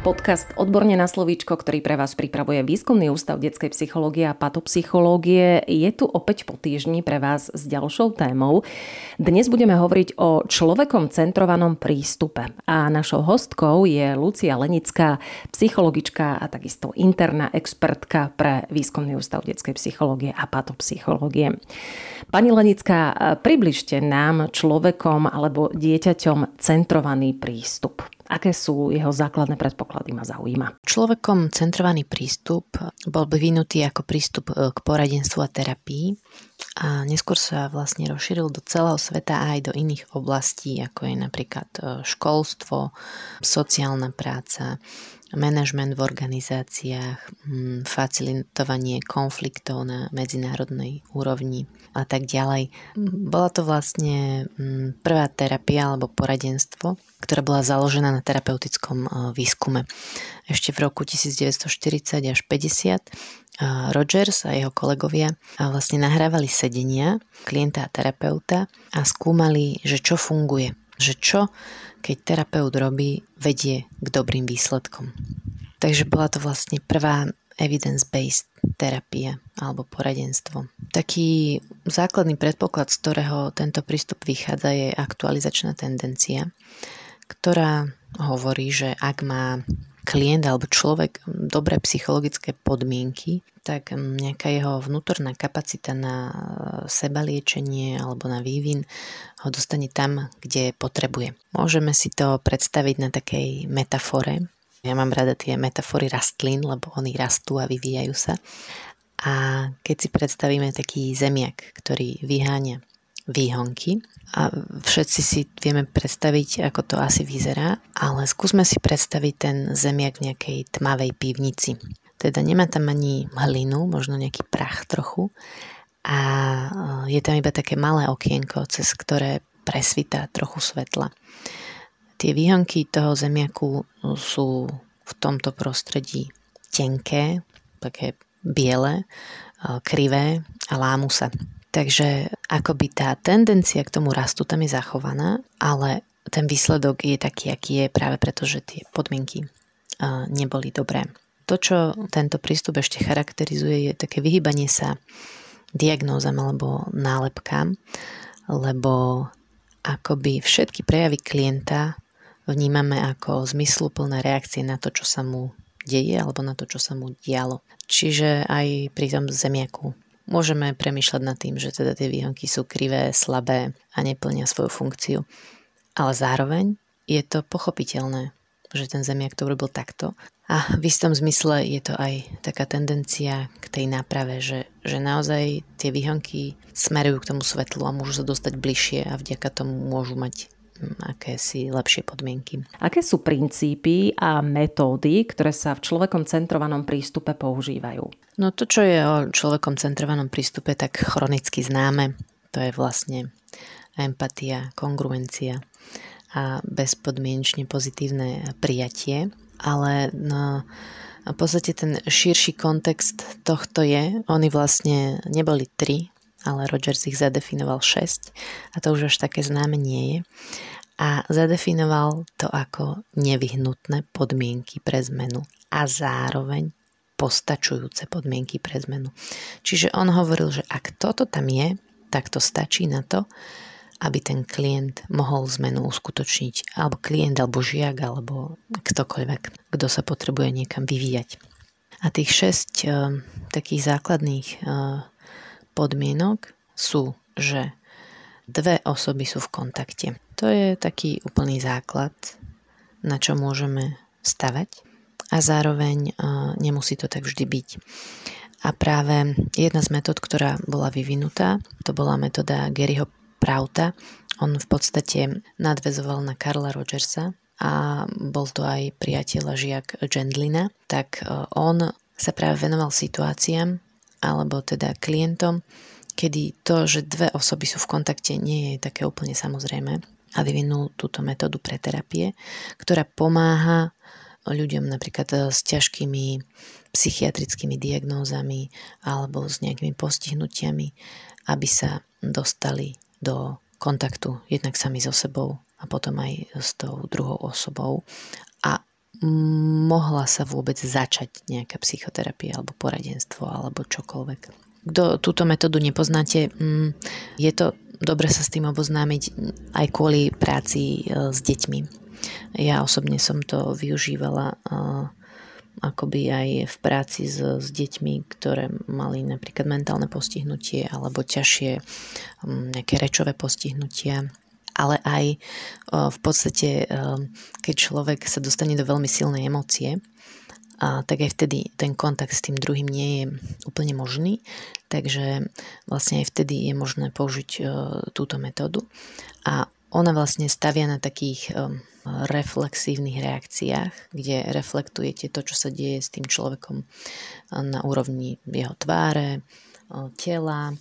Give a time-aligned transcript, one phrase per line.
[0.00, 5.90] Podcast Odborne na slovíčko, ktorý pre vás pripravuje Výskumný ústav detskej psychológie a patopsychológie, je
[5.92, 8.64] tu opäť po týždni pre vás s ďalšou témou.
[9.20, 12.48] Dnes budeme hovoriť o človekom centrovanom prístupe.
[12.64, 15.20] A našou hostkou je Lucia Lenická,
[15.52, 21.60] psychologička a takisto interná expertka pre Výskumný ústav detskej psychológie a patopsychológie.
[22.32, 28.00] Pani Lenická, približte nám človekom alebo dieťaťom centrovaný prístup.
[28.30, 30.86] Aké sú jeho základné predpoklady ma zaujíma.
[30.86, 32.78] Človekom centrovaný prístup
[33.10, 36.14] bol vyvinutý ako prístup e, k poradenstvu a terapii
[36.78, 41.14] a neskôr sa vlastne rozšíril do celého sveta a aj do iných oblastí, ako je
[41.18, 42.94] napríklad e, školstvo,
[43.42, 44.78] sociálna práca,
[45.34, 52.70] manažment v organizáciách, mm, facilitovanie konfliktov na medzinárodnej úrovni a tak ďalej.
[53.30, 59.86] Bola to vlastne mm, prvá terapia alebo poradenstvo, ktorá bola založená na terapeutickom e, výskume.
[60.50, 63.10] Ešte v roku 1940 až 50
[63.92, 70.72] Rogers a jeho kolegovia vlastne nahrávali sedenia klienta a terapeuta a skúmali, že čo funguje,
[70.96, 71.52] že čo
[72.00, 75.12] keď terapeut robí, vedie k dobrým výsledkom.
[75.80, 77.28] Takže bola to vlastne prvá
[77.60, 78.48] evidence-based
[78.80, 80.68] terapia alebo poradenstvo.
[80.96, 86.48] Taký základný predpoklad, z ktorého tento prístup vychádza, je aktualizačná tendencia,
[87.28, 89.62] ktorá hovorí, že ak má
[90.04, 96.32] klient alebo človek dobré psychologické podmienky, tak nejaká jeho vnútorná kapacita na
[96.88, 98.88] sebaliečenie alebo na vývin
[99.44, 101.36] ho dostane tam, kde potrebuje.
[101.52, 104.48] Môžeme si to predstaviť na takej metafore.
[104.80, 108.40] Ja mám rada tie metafory rastlín, lebo oni rastú a vyvíjajú sa.
[109.20, 112.80] A keď si predstavíme taký zemiak, ktorý vyháňa
[113.28, 114.00] výhonky
[114.36, 114.48] a
[114.84, 120.32] všetci si vieme predstaviť, ako to asi vyzerá, ale skúsme si predstaviť ten zemiak v
[120.32, 121.76] nejakej tmavej pivnici.
[122.20, 125.32] Teda nemá tam ani hlinu, možno nejaký prach trochu
[126.04, 126.18] a
[127.08, 131.12] e, je tam iba také malé okienko, cez ktoré presvita trochu svetla.
[132.20, 133.84] Tie výhonky toho zemiaku
[134.16, 134.68] sú
[135.04, 136.28] v tomto prostredí
[136.68, 137.40] tenké,
[137.80, 139.04] také biele, e,
[139.84, 141.32] krivé a lámu sa.
[141.70, 147.54] Takže akoby tá tendencia k tomu rastu tam je zachovaná, ale ten výsledok je taký,
[147.54, 149.46] aký je práve preto, že tie podmienky
[150.34, 151.06] neboli dobré.
[151.46, 154.98] To, čo tento prístup ešte charakterizuje, je také vyhýbanie sa
[155.70, 157.78] diagnózam alebo nálepkám,
[158.50, 159.26] lebo
[159.86, 161.94] akoby všetky prejavy klienta
[162.50, 165.54] vnímame ako zmysluplné reakcie na to, čo sa mu
[165.86, 167.62] deje alebo na to, čo sa mu dialo.
[167.86, 169.94] Čiže aj pri tom zemiaku
[170.30, 175.18] Môžeme premýšľať nad tým, že teda tie výhonky sú krivé, slabé a neplnia svoju funkciu.
[175.98, 176.78] Ale zároveň
[177.10, 178.30] je to pochopiteľné,
[178.70, 180.14] že ten zemiak to urobil takto.
[180.46, 185.66] A v istom zmysle je to aj taká tendencia k tej náprave, že, že naozaj
[185.78, 190.14] tie výhonky smerujú k tomu svetlu a môžu sa dostať bližšie a vďaka tomu môžu
[190.14, 190.46] mať
[191.04, 192.64] akési lepšie podmienky.
[192.80, 198.04] Aké sú princípy a metódy, ktoré sa v človekom centrovanom prístupe používajú?
[198.40, 202.16] No to, čo je o človekom centrovanom prístupe tak chronicky známe,
[202.50, 203.30] to je vlastne
[204.00, 205.60] empatia, kongruencia
[206.30, 209.34] a bezpodmienečne pozitívne prijatie.
[209.60, 210.64] Ale no,
[211.26, 216.08] v podstate ten širší kontext tohto je, oni vlastne neboli tri,
[216.44, 218.32] ale Rogers ich zadefinoval 6
[218.74, 220.18] a to už až také známe nie je.
[221.00, 226.76] A zadefinoval to ako nevyhnutné podmienky pre zmenu a zároveň
[227.16, 229.12] postačujúce podmienky pre zmenu.
[229.64, 231.76] Čiže on hovoril, že ak toto tam je,
[232.08, 233.28] tak to stačí na to,
[234.00, 236.76] aby ten klient mohol zmenu uskutočniť.
[236.80, 239.42] Alebo klient, alebo žiak, alebo ktokoľvek,
[239.76, 241.36] kto sa potrebuje niekam vyvíjať.
[242.00, 243.20] A tých šesť uh,
[243.52, 245.04] takých základných uh,
[245.80, 247.72] podmienok sú, že
[248.44, 250.20] dve osoby sú v kontakte.
[250.36, 252.12] To je taký úplný základ,
[253.00, 254.84] na čo môžeme stavať
[255.32, 257.68] a zároveň uh, nemusí to tak vždy byť.
[258.60, 263.08] A práve jedna z metód, ktorá bola vyvinutá, to bola metóda Garyho
[263.40, 263.96] Prauta.
[264.36, 270.68] On v podstate nadvezoval na Karla Rogersa a bol to aj priateľ a žiak Gendlina,
[270.84, 271.88] tak uh, on
[272.20, 273.80] sa práve venoval situáciám,
[274.20, 275.64] alebo teda klientom,
[276.14, 280.00] kedy to, že dve osoby sú v kontakte, nie je také úplne samozrejme
[280.36, 282.38] a vyvinul túto metódu pre terapie,
[282.78, 283.90] ktorá pomáha
[284.46, 286.40] ľuďom napríklad s ťažkými
[286.90, 288.70] psychiatrickými diagnózami
[289.06, 290.88] alebo s nejakými postihnutiami,
[291.50, 297.40] aby sa dostali do kontaktu jednak sami so sebou a potom aj s tou druhou
[297.40, 298.04] osobou.
[298.60, 298.80] A
[299.22, 304.40] mohla sa vôbec začať nejaká psychoterapia alebo poradenstvo alebo čokoľvek.
[304.80, 306.96] Kto túto metódu nepoznáte, mm,
[307.36, 309.22] je to dobre sa s tým oboznámiť
[309.76, 311.80] aj kvôli práci e, s deťmi.
[312.56, 314.58] Ja osobne som to využívala e,
[315.84, 321.72] akoby aj v práci s, s deťmi, ktoré mali napríklad mentálne postihnutie alebo ťažšie
[322.48, 324.32] mm, nejaké rečové postihnutia
[324.80, 325.36] ale aj
[325.92, 326.88] v podstate,
[327.60, 330.00] keď človek sa dostane do veľmi silnej emócie,
[330.80, 333.24] tak aj vtedy ten kontakt s tým druhým nie je
[333.68, 334.40] úplne možný,
[334.88, 335.44] takže
[335.84, 337.60] vlastne aj vtedy je možné použiť
[338.16, 338.88] túto metódu.
[339.44, 341.52] A ona vlastne stavia na takých
[342.08, 346.80] reflexívnych reakciách, kde reflektujete to, čo sa deje s tým človekom
[347.52, 349.44] na úrovni jeho tváre,
[350.16, 350.72] tela,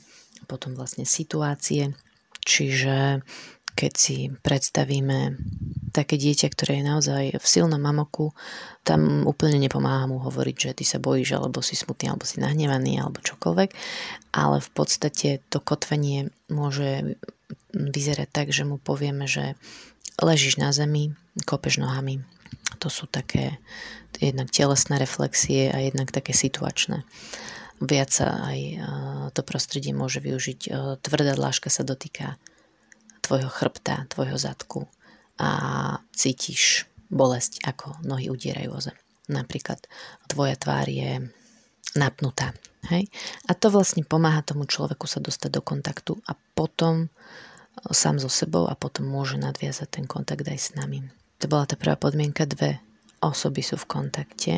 [0.47, 1.91] potom vlastne situácie.
[2.39, 3.19] Čiže
[3.79, 5.39] keď si predstavíme
[5.95, 8.35] také dieťa, ktoré je naozaj v silnom mamoku,
[8.83, 12.99] tam úplne nepomáha mu hovoriť, že ty sa bojíš, alebo si smutný, alebo si nahnevaný,
[12.99, 13.69] alebo čokoľvek,
[14.35, 17.15] ale v podstate to kotvenie môže
[17.71, 19.55] vyzerať tak, že mu povieme, že
[20.19, 21.15] ležíš na zemi,
[21.47, 22.19] kopeš nohami.
[22.83, 23.63] To sú také
[24.19, 27.07] jednak telesné reflexie a jednak také situačné.
[27.79, 28.59] Viac sa aj
[29.31, 30.67] to prostredie môže využiť.
[30.99, 32.35] Tvrdá dláška sa dotýka
[33.29, 34.89] tvojho chrbta, tvojho zadku
[35.37, 35.49] a
[36.17, 38.97] cítiš bolesť, ako nohy udierajú o zem.
[39.29, 39.85] Napríklad
[40.25, 41.29] tvoja tvár je
[41.93, 42.57] napnutá.
[42.89, 43.05] Hej?
[43.45, 47.07] A to vlastne pomáha tomu človeku sa dostať do kontaktu a potom e,
[47.93, 51.05] sám so sebou a potom môže nadviazať ten kontakt aj s nami.
[51.37, 52.81] To bola tá prvá podmienka, dve
[53.21, 54.53] osoby sú v kontakte.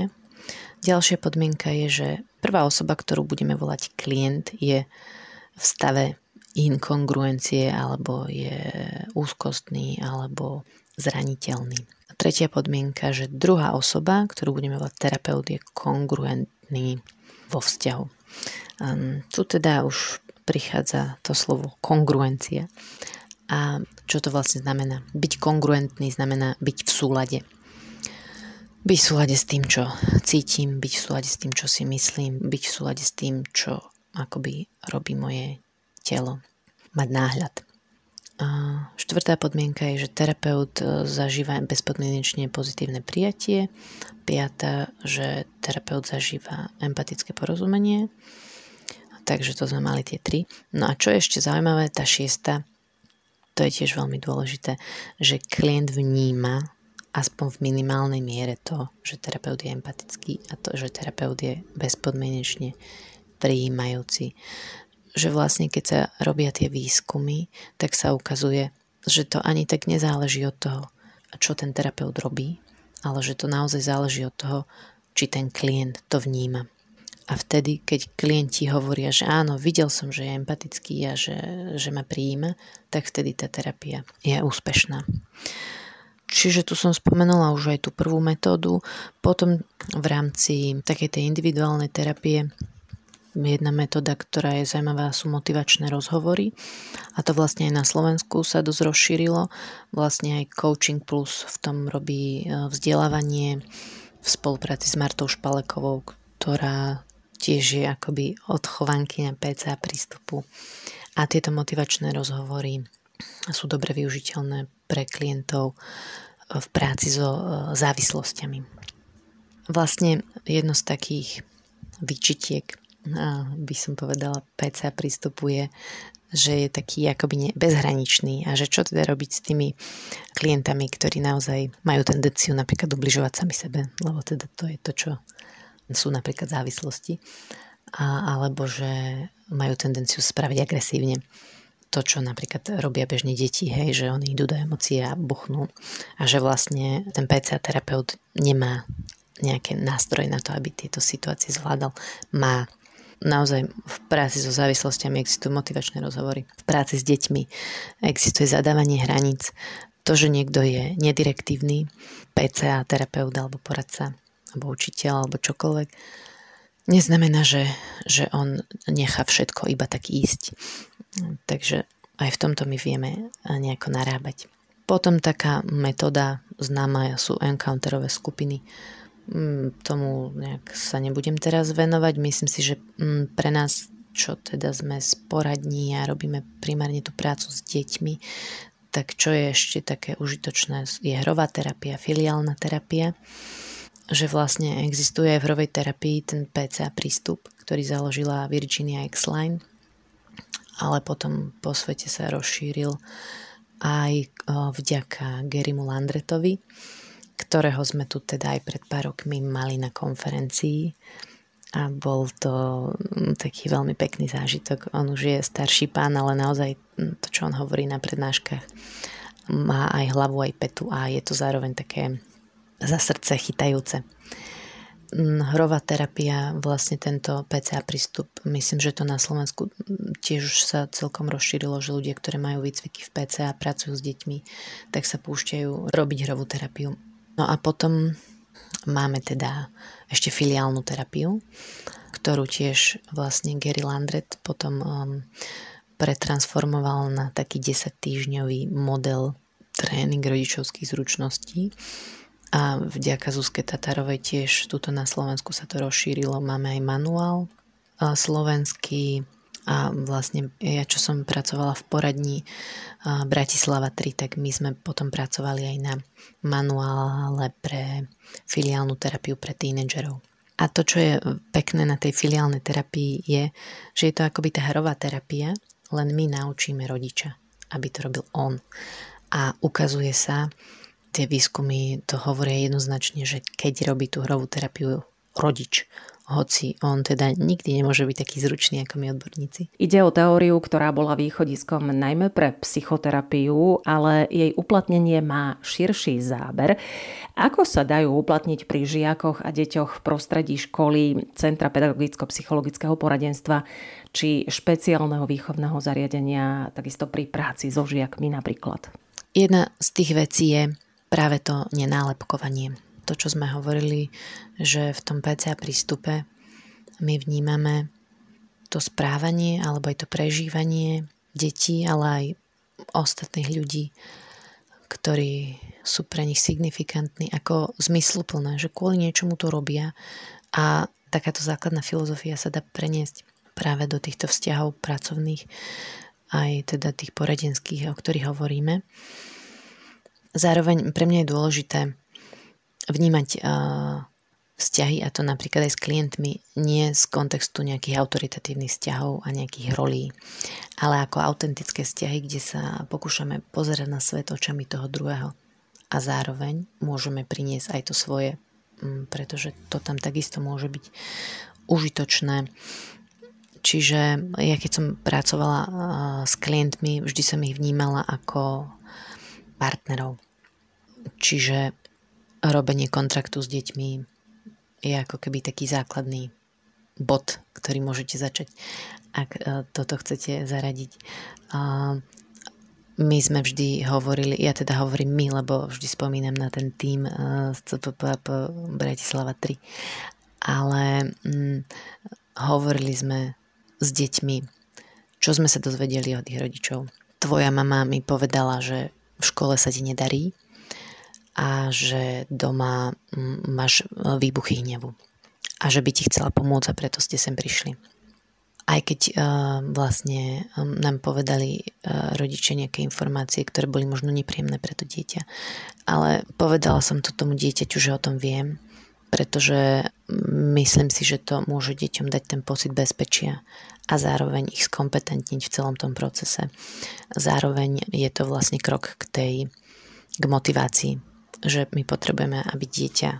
[0.81, 2.07] Ďalšia podmienka je, že
[2.39, 4.87] prvá osoba, ktorú budeme volať klient, je
[5.51, 6.20] v stave
[6.55, 8.59] inkongruencie alebo je
[9.15, 10.67] úzkostný alebo
[10.99, 11.79] zraniteľný.
[12.19, 17.01] Tretia podmienka, že druhá osoba, ktorú budeme volať terapeut, je kongruentný
[17.49, 18.05] vo vzťahu.
[18.81, 22.69] Um, tu teda už prichádza to slovo kongruencia.
[23.51, 25.03] A čo to vlastne znamená?
[25.11, 27.39] Byť kongruentný znamená byť v súlade.
[28.81, 29.91] Byť v súlade s tým, čo
[30.25, 33.77] cítim, byť v súlade s tým, čo si myslím, byť v súlade s tým, čo
[34.17, 35.60] akoby robí moje
[36.03, 36.41] telo,
[36.97, 37.55] mať náhľad.
[38.41, 38.47] A
[38.97, 43.69] štvrtá podmienka je, že terapeut e, zažíva bezpodmienečne pozitívne prijatie.
[44.25, 48.09] Piatá, že terapeut zažíva empatické porozumenie.
[49.29, 50.49] Takže to sme mali tie tri.
[50.73, 52.65] No a čo je ešte zaujímavé, tá šiesta,
[53.53, 54.81] to je tiež veľmi dôležité,
[55.21, 56.65] že klient vníma
[57.13, 62.73] aspoň v minimálnej miere to, že terapeut je empatický a to, že terapeut je bezpodmienečne
[63.37, 64.33] prijímajúci
[65.11, 68.71] že vlastne keď sa robia tie výskumy, tak sa ukazuje,
[69.03, 70.83] že to ani tak nezáleží od toho,
[71.39, 72.59] čo ten terapeut robí,
[73.01, 74.59] ale že to naozaj záleží od toho,
[75.17, 76.67] či ten klient to vníma.
[77.31, 81.37] A vtedy, keď klienti hovoria, že áno, videl som, že je empatický a že,
[81.79, 82.59] že ma prijíma,
[82.91, 85.07] tak vtedy tá terapia je úspešná.
[86.31, 88.79] Čiže tu som spomenula už aj tú prvú metódu.
[89.19, 92.47] Potom v rámci takej tej individuálnej terapie
[93.31, 96.51] Jedna metóda, ktorá je zaujímavá, sú motivačné rozhovory.
[97.15, 99.47] A to vlastne aj na Slovensku sa dosť rozšírilo.
[99.95, 103.63] Vlastne aj Coaching Plus v tom robí e, vzdelávanie
[104.19, 106.03] v spolupráci s Martou Špalekovou,
[106.43, 107.07] ktorá
[107.39, 110.43] tiež je akoby odchovanky na PCA prístupu.
[111.15, 112.83] A tieto motivačné rozhovory
[113.47, 115.79] sú dobre využiteľné pre klientov
[116.51, 117.41] v práci so e,
[117.79, 118.59] závislosťami.
[119.71, 121.29] Vlastne jedno z takých
[122.03, 122.80] výčitiek
[123.57, 125.69] by som povedala, PCA pristupuje,
[126.31, 128.47] že je taký akoby bezhraničný.
[128.47, 129.75] A že čo teda robiť s tými
[130.37, 135.11] klientami, ktorí naozaj majú tendenciu napríklad ubližovať sami sebe, lebo teda to je to, čo
[135.91, 137.19] sú napríklad závislosti,
[137.99, 141.19] a, alebo že majú tendenciu spraviť agresívne
[141.91, 145.67] to, čo napríklad robia bežne deti, hej, že oni idú do emócií a buchnú.
[146.15, 148.87] A že vlastne ten PCA terapeut nemá
[149.43, 151.91] nejaké nástroje na to, aby tieto situácie zvládal.
[152.31, 152.71] Má
[153.21, 156.45] naozaj v práci so závislostiami existujú motivačné rozhovory.
[156.45, 157.41] V práci s deťmi
[158.05, 159.53] existuje zadávanie hraníc.
[160.03, 161.85] To, že niekto je nedirektívny,
[162.33, 164.17] PCA, terapeut alebo poradca,
[164.51, 165.89] alebo učiteľ, alebo čokoľvek,
[166.89, 167.69] neznamená, že,
[168.09, 170.57] že on nechá všetko iba tak ísť.
[171.45, 171.85] Takže
[172.17, 174.49] aj v tomto my vieme nejako narábať.
[174.89, 178.65] Potom taká metóda známa sú encounterové skupiny.
[179.29, 182.13] Mm, tomu nejak sa nebudem teraz venovať.
[182.17, 187.53] Myslím si, že mm, pre nás, čo teda sme sporadní a robíme primárne tú prácu
[187.53, 188.13] s deťmi,
[188.91, 193.15] tak čo je ešte také užitočné, je hrová terapia, filiálna terapia,
[194.11, 199.63] že vlastne existuje aj v hrovej terapii ten PCA prístup, ktorý založila Virginia X-Line,
[200.83, 202.91] ale potom po svete sa rozšíril
[203.79, 206.59] aj vďaka Gerimu Landretovi,
[207.41, 210.93] ktorého sme tu teda aj pred pár rokmi mali na konferencii
[211.71, 212.51] a bol to
[212.91, 214.91] mm, taký veľmi pekný zážitok.
[214.91, 218.63] On už je starší pán, ale naozaj mm, to, čo on hovorí na prednáškach,
[219.55, 222.19] má aj hlavu, aj petu a je to zároveň také
[222.83, 224.03] za srdce chytajúce.
[225.15, 229.71] Mm, hrová terapia, vlastne tento PCA prístup, myslím, že to na Slovensku
[230.23, 234.37] tiež už sa celkom rozšírilo, že ľudia, ktorí majú výcviky v PCA, pracujú s deťmi,
[234.91, 236.95] tak sa púšťajú robiť hrovú terapiu.
[237.39, 238.15] No a potom
[238.89, 239.69] Máme teda
[240.09, 241.37] ešte filiálnu terapiu,
[242.17, 245.11] ktorú tiež vlastne Gary Landret potom um,
[246.01, 249.37] pretransformoval na taký 10-týždňový model
[249.77, 251.69] tréning rodičovských zručností.
[252.57, 256.41] A vďaka Zuzke Tatarovej tiež tuto na Slovensku sa to rozšírilo.
[256.41, 257.37] Máme aj manuál
[258.01, 259.21] slovenský,
[259.69, 262.37] a vlastne ja, čo som pracovala v poradní
[263.05, 265.93] Bratislava 3, tak my sme potom pracovali aj na
[266.41, 268.09] manuále pre
[268.49, 270.17] filiálnu terapiu pre tínedžerov.
[270.61, 271.13] A to, čo je
[271.53, 273.49] pekné na tej filiálnej terapii, je,
[273.97, 275.53] že je to akoby tá hrová terapia,
[275.89, 277.33] len my naučíme rodiča,
[277.73, 278.61] aby to robil on.
[279.33, 280.49] A ukazuje sa,
[281.11, 285.01] tie výskumy to hovoria jednoznačne, že keď robí tú hrovú terapiu
[285.37, 285.87] rodič,
[286.31, 289.67] hoci on teda nikdy nemôže byť taký zručný ako my odborníci.
[289.75, 296.79] Ide o teóriu, ktorá bola východiskom najmä pre psychoterapiu, ale jej uplatnenie má širší záber.
[297.35, 303.67] Ako sa dajú uplatniť pri žiakoch a deťoch v prostredí školy, Centra pedagogicko-psychologického poradenstva
[304.15, 308.87] či špeciálneho výchovného zariadenia, takisto pri práci so žiakmi napríklad?
[309.31, 310.63] Jedna z tých vecí je
[311.07, 312.75] práve to nenálepkovanie
[313.11, 314.07] to, čo sme hovorili,
[314.55, 316.23] že v tom PCA prístupe
[317.03, 317.91] my vnímame
[318.71, 322.25] to správanie alebo aj to prežívanie detí, ale aj
[322.95, 323.91] ostatných ľudí,
[324.87, 329.91] ktorí sú pre nich signifikantní, ako zmysluplné, že kvôli niečomu to robia
[330.55, 335.51] a takáto základná filozofia sa dá preniesť práve do týchto vzťahov pracovných,
[336.31, 338.87] aj teda tých poradenských, o ktorých hovoríme.
[340.31, 341.79] Zároveň pre mňa je dôležité
[342.89, 344.05] vnímať uh,
[344.61, 349.73] vzťahy, a to napríklad aj s klientmi, nie z kontextu nejakých autoritatívnych vzťahov a nejakých
[349.73, 350.13] rolí,
[350.77, 355.33] ale ako autentické vzťahy, kde sa pokúšame pozerať na svet očami toho druhého.
[355.91, 358.37] A zároveň môžeme priniesť aj to svoje,
[359.09, 360.85] pretože to tam takisto môže byť
[361.67, 362.47] užitočné.
[363.61, 365.59] Čiže ja keď som pracovala
[366.23, 368.71] s klientmi, vždy som ich vnímala ako
[369.59, 370.17] partnerov.
[371.21, 371.73] Čiže
[372.41, 373.89] robenie kontraktu s deťmi
[374.81, 376.33] je ako keby taký základný
[376.97, 378.49] bod, ktorý môžete začať,
[379.13, 379.39] ak e,
[379.71, 380.91] toto chcete zaradiť.
[383.01, 387.11] My sme vždy hovorili, ja teda hovorím my, lebo vždy spomínam na ten tým e,
[387.55, 388.27] z CPP
[388.77, 389.57] Bratislava 3,
[390.45, 391.65] ale hm,
[392.41, 393.19] hovorili sme
[393.81, 394.37] s deťmi,
[395.21, 396.89] čo sme sa dozvedeli od ich rodičov.
[397.21, 398.89] Tvoja mama mi povedala, že
[399.21, 400.33] v škole sa ti nedarí,
[401.35, 402.91] a že doma
[403.47, 404.91] máš e, výbuchy hnevu
[405.61, 407.77] a že by ti chcela pomôcť a preto ste sem prišli.
[408.61, 409.13] Aj keď uh,
[409.73, 415.21] vlastne um, nám povedali uh, rodičia nejaké informácie, ktoré boli možno nepríjemné pre to dieťa,
[415.89, 418.61] ale povedala som to tomu dieťaťu, že o tom viem,
[419.11, 419.91] pretože
[420.55, 423.43] myslím si, že to môže deťom dať ten pocit bezpečia
[423.91, 426.47] a zároveň ich skompetentniť v celom tom procese.
[427.11, 429.33] Zároveň je to vlastne krok k tej
[430.15, 431.10] k motivácii
[431.41, 433.11] že my potrebujeme, aby dieťa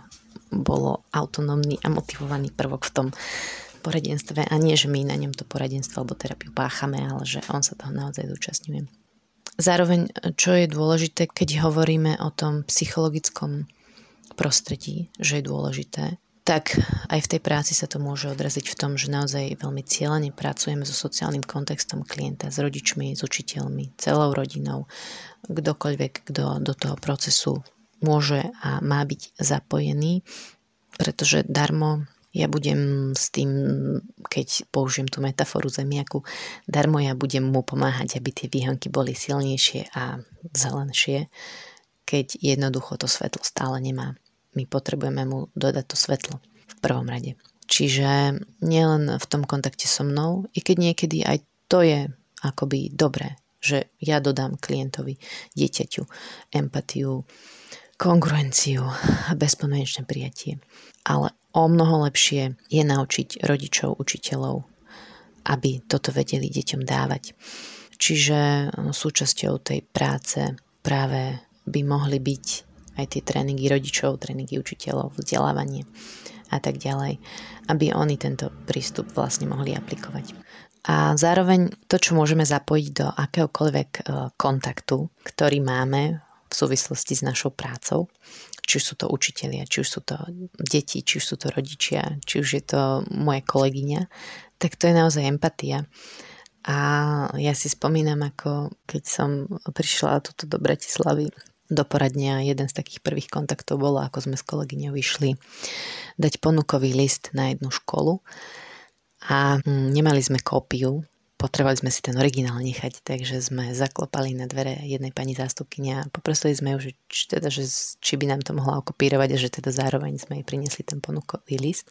[0.52, 3.08] bolo autonómny a motivovaný prvok v tom
[3.82, 7.66] poradenstve a nie, že my na ňom to poradenstvo alebo terapiu páchame, ale že on
[7.66, 8.86] sa toho naozaj zúčastňuje.
[9.58, 13.68] Zároveň, čo je dôležité, keď hovoríme o tom psychologickom
[14.32, 16.04] prostredí, že je dôležité,
[16.42, 16.74] tak
[17.06, 20.82] aj v tej práci sa to môže odraziť v tom, že naozaj veľmi cieľene pracujeme
[20.82, 24.90] so sociálnym kontextom klienta, s rodičmi, s učiteľmi, celou rodinou,
[25.46, 27.62] kdokoľvek, kto do toho procesu
[28.02, 30.22] môže a má byť zapojený,
[30.98, 33.52] pretože darmo ja budem s tým,
[34.24, 36.24] keď použijem tú metaforu zemiaku,
[36.64, 40.16] darmo ja budem mu pomáhať, aby tie výhonky boli silnejšie a
[40.56, 41.28] zelenšie,
[42.08, 44.16] keď jednoducho to svetlo stále nemá.
[44.56, 46.40] My potrebujeme mu dodať to svetlo
[46.72, 47.36] v prvom rade.
[47.68, 52.08] Čiže nielen v tom kontakte so mnou, i keď niekedy aj to je
[52.40, 55.20] akoby dobré, že ja dodám klientovi,
[55.56, 56.02] dieťaťu,
[56.52, 57.24] empatiu,
[58.02, 58.82] kongruenciu
[59.30, 60.58] a bezpodmienečné prijatie.
[61.06, 64.66] Ale o mnoho lepšie je naučiť rodičov, učiteľov,
[65.46, 67.38] aby toto vedeli deťom dávať.
[68.02, 70.42] Čiže súčasťou tej práce
[70.82, 71.38] práve
[71.70, 72.46] by mohli byť
[72.98, 75.86] aj tie tréningy rodičov, tréningy učiteľov, vzdelávanie
[76.50, 77.22] a tak ďalej,
[77.70, 80.34] aby oni tento prístup vlastne mohli aplikovať.
[80.90, 84.02] A zároveň to, čo môžeme zapojiť do akéhokoľvek e,
[84.34, 86.18] kontaktu, ktorý máme
[86.52, 88.12] v súvislosti s našou prácou,
[88.60, 90.20] či už sú to učitelia, či už sú to
[90.60, 94.04] deti, či už sú to rodičia, či už je to moja kolegyňa,
[94.60, 95.88] tak to je naozaj empatia.
[96.62, 96.78] A
[97.40, 101.32] ja si spomínam, ako keď som prišla tuto do Bratislavy
[101.72, 105.40] do poradne a jeden z takých prvých kontaktov bolo, ako sme s kolegyňou vyšli
[106.20, 108.20] dať ponukový list na jednu školu
[109.26, 111.00] a mm, nemali sme kópiu,
[111.42, 116.10] potrebovali sme si ten originál nechať, takže sme zaklopali na dvere jednej pani zástupkynia a
[116.14, 117.66] poprosili sme ju, že či, teda, že,
[117.98, 121.58] či by nám to mohla okopírovať a že teda zároveň sme jej priniesli ten ponukový
[121.58, 121.90] list.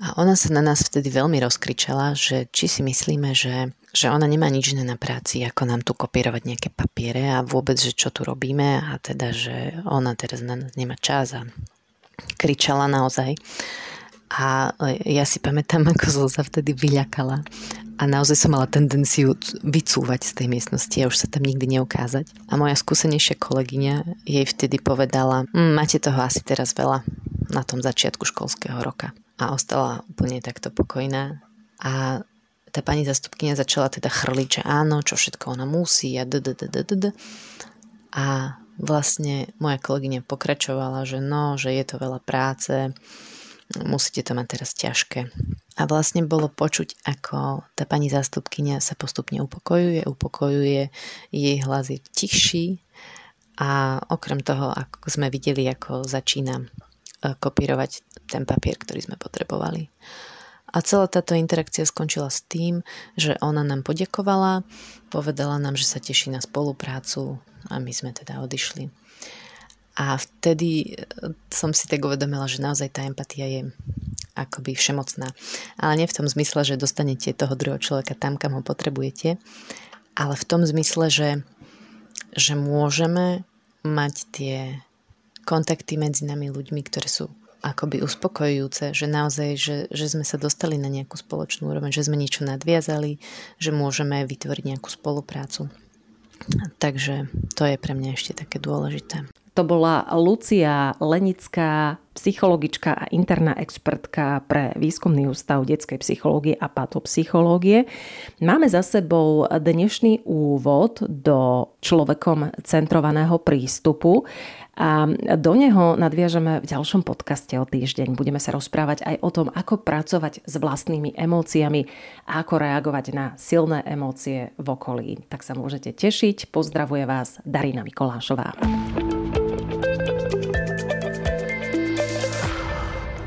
[0.00, 4.24] A ona sa na nás vtedy veľmi rozkričala, že či si myslíme, že, že ona
[4.24, 8.08] nemá nič iné na práci, ako nám tu kopírovať nejaké papiere a vôbec, že čo
[8.08, 11.44] tu robíme a teda, že ona teraz na nás nemá čas a
[12.40, 13.36] kričala naozaj.
[14.30, 14.70] A
[15.04, 17.42] ja si pamätám, ako som sa vtedy vyľakala
[18.00, 22.32] a naozaj som mala tendenciu vycúvať z tej miestnosti a už sa tam nikdy neukázať.
[22.48, 27.04] A moja skúsenejšia kolegyňa jej vtedy povedala, hm, máte toho asi teraz veľa
[27.52, 31.44] na tom začiatku školského roka a ostala úplne takto pokojná.
[31.84, 32.24] A
[32.72, 36.40] tá pani zastupkynia začala teda chrliť, že áno, čo všetko ona musí a d.
[38.16, 38.24] A
[38.80, 42.96] vlastne moja kolegyňa pokračovala, že no, že je to veľa práce,
[43.82, 45.30] musíte to mať teraz ťažké.
[45.78, 50.92] A vlastne bolo počuť, ako tá pani zástupkynia sa postupne upokojuje, upokojuje,
[51.30, 52.66] jej hlas je tichší
[53.56, 56.68] a okrem toho, ako sme videli, ako začína
[57.20, 58.00] E, kopírovať
[58.32, 59.92] ten papier, ktorý sme potrebovali.
[60.72, 62.80] A celá táto interakcia skončila s tým,
[63.18, 64.64] že ona nám podekovala,
[65.12, 68.88] povedala nám, že sa teší na spoluprácu a my sme teda odišli.
[69.98, 73.60] A vtedy e, som si tak uvedomila, že naozaj tá empatia je
[74.38, 75.34] akoby všemocná.
[75.76, 79.36] Ale nie v tom zmysle, že dostanete toho druhého človeka tam, kam ho potrebujete,
[80.14, 81.30] ale v tom zmysle, že,
[82.34, 83.42] že môžeme
[83.82, 84.56] mať tie
[85.44, 90.80] kontakty medzi nami ľuďmi, ktoré sú akoby uspokojujúce, že naozaj, že, že sme sa dostali
[90.80, 93.20] na nejakú spoločnú úroveň, že sme niečo nadviazali,
[93.60, 95.68] že môžeme vytvoriť nejakú spoluprácu.
[96.80, 99.28] Takže to je pre mňa ešte také dôležité.
[99.58, 107.90] To bola Lucia Lenická, psychologička a interná expertka pre výskumný ústav detskej psychológie a patopsychológie.
[108.38, 114.22] Máme za sebou dnešný úvod do človekom centrovaného prístupu.
[114.80, 115.04] A
[115.36, 118.16] do neho nadviažeme v ďalšom podcaste o týždeň.
[118.16, 121.84] Budeme sa rozprávať aj o tom, ako pracovať s vlastnými emóciami
[122.24, 125.28] a ako reagovať na silné emócie v okolí.
[125.28, 126.48] Tak sa môžete tešiť.
[126.48, 128.56] Pozdravuje vás Darina Mikolášová.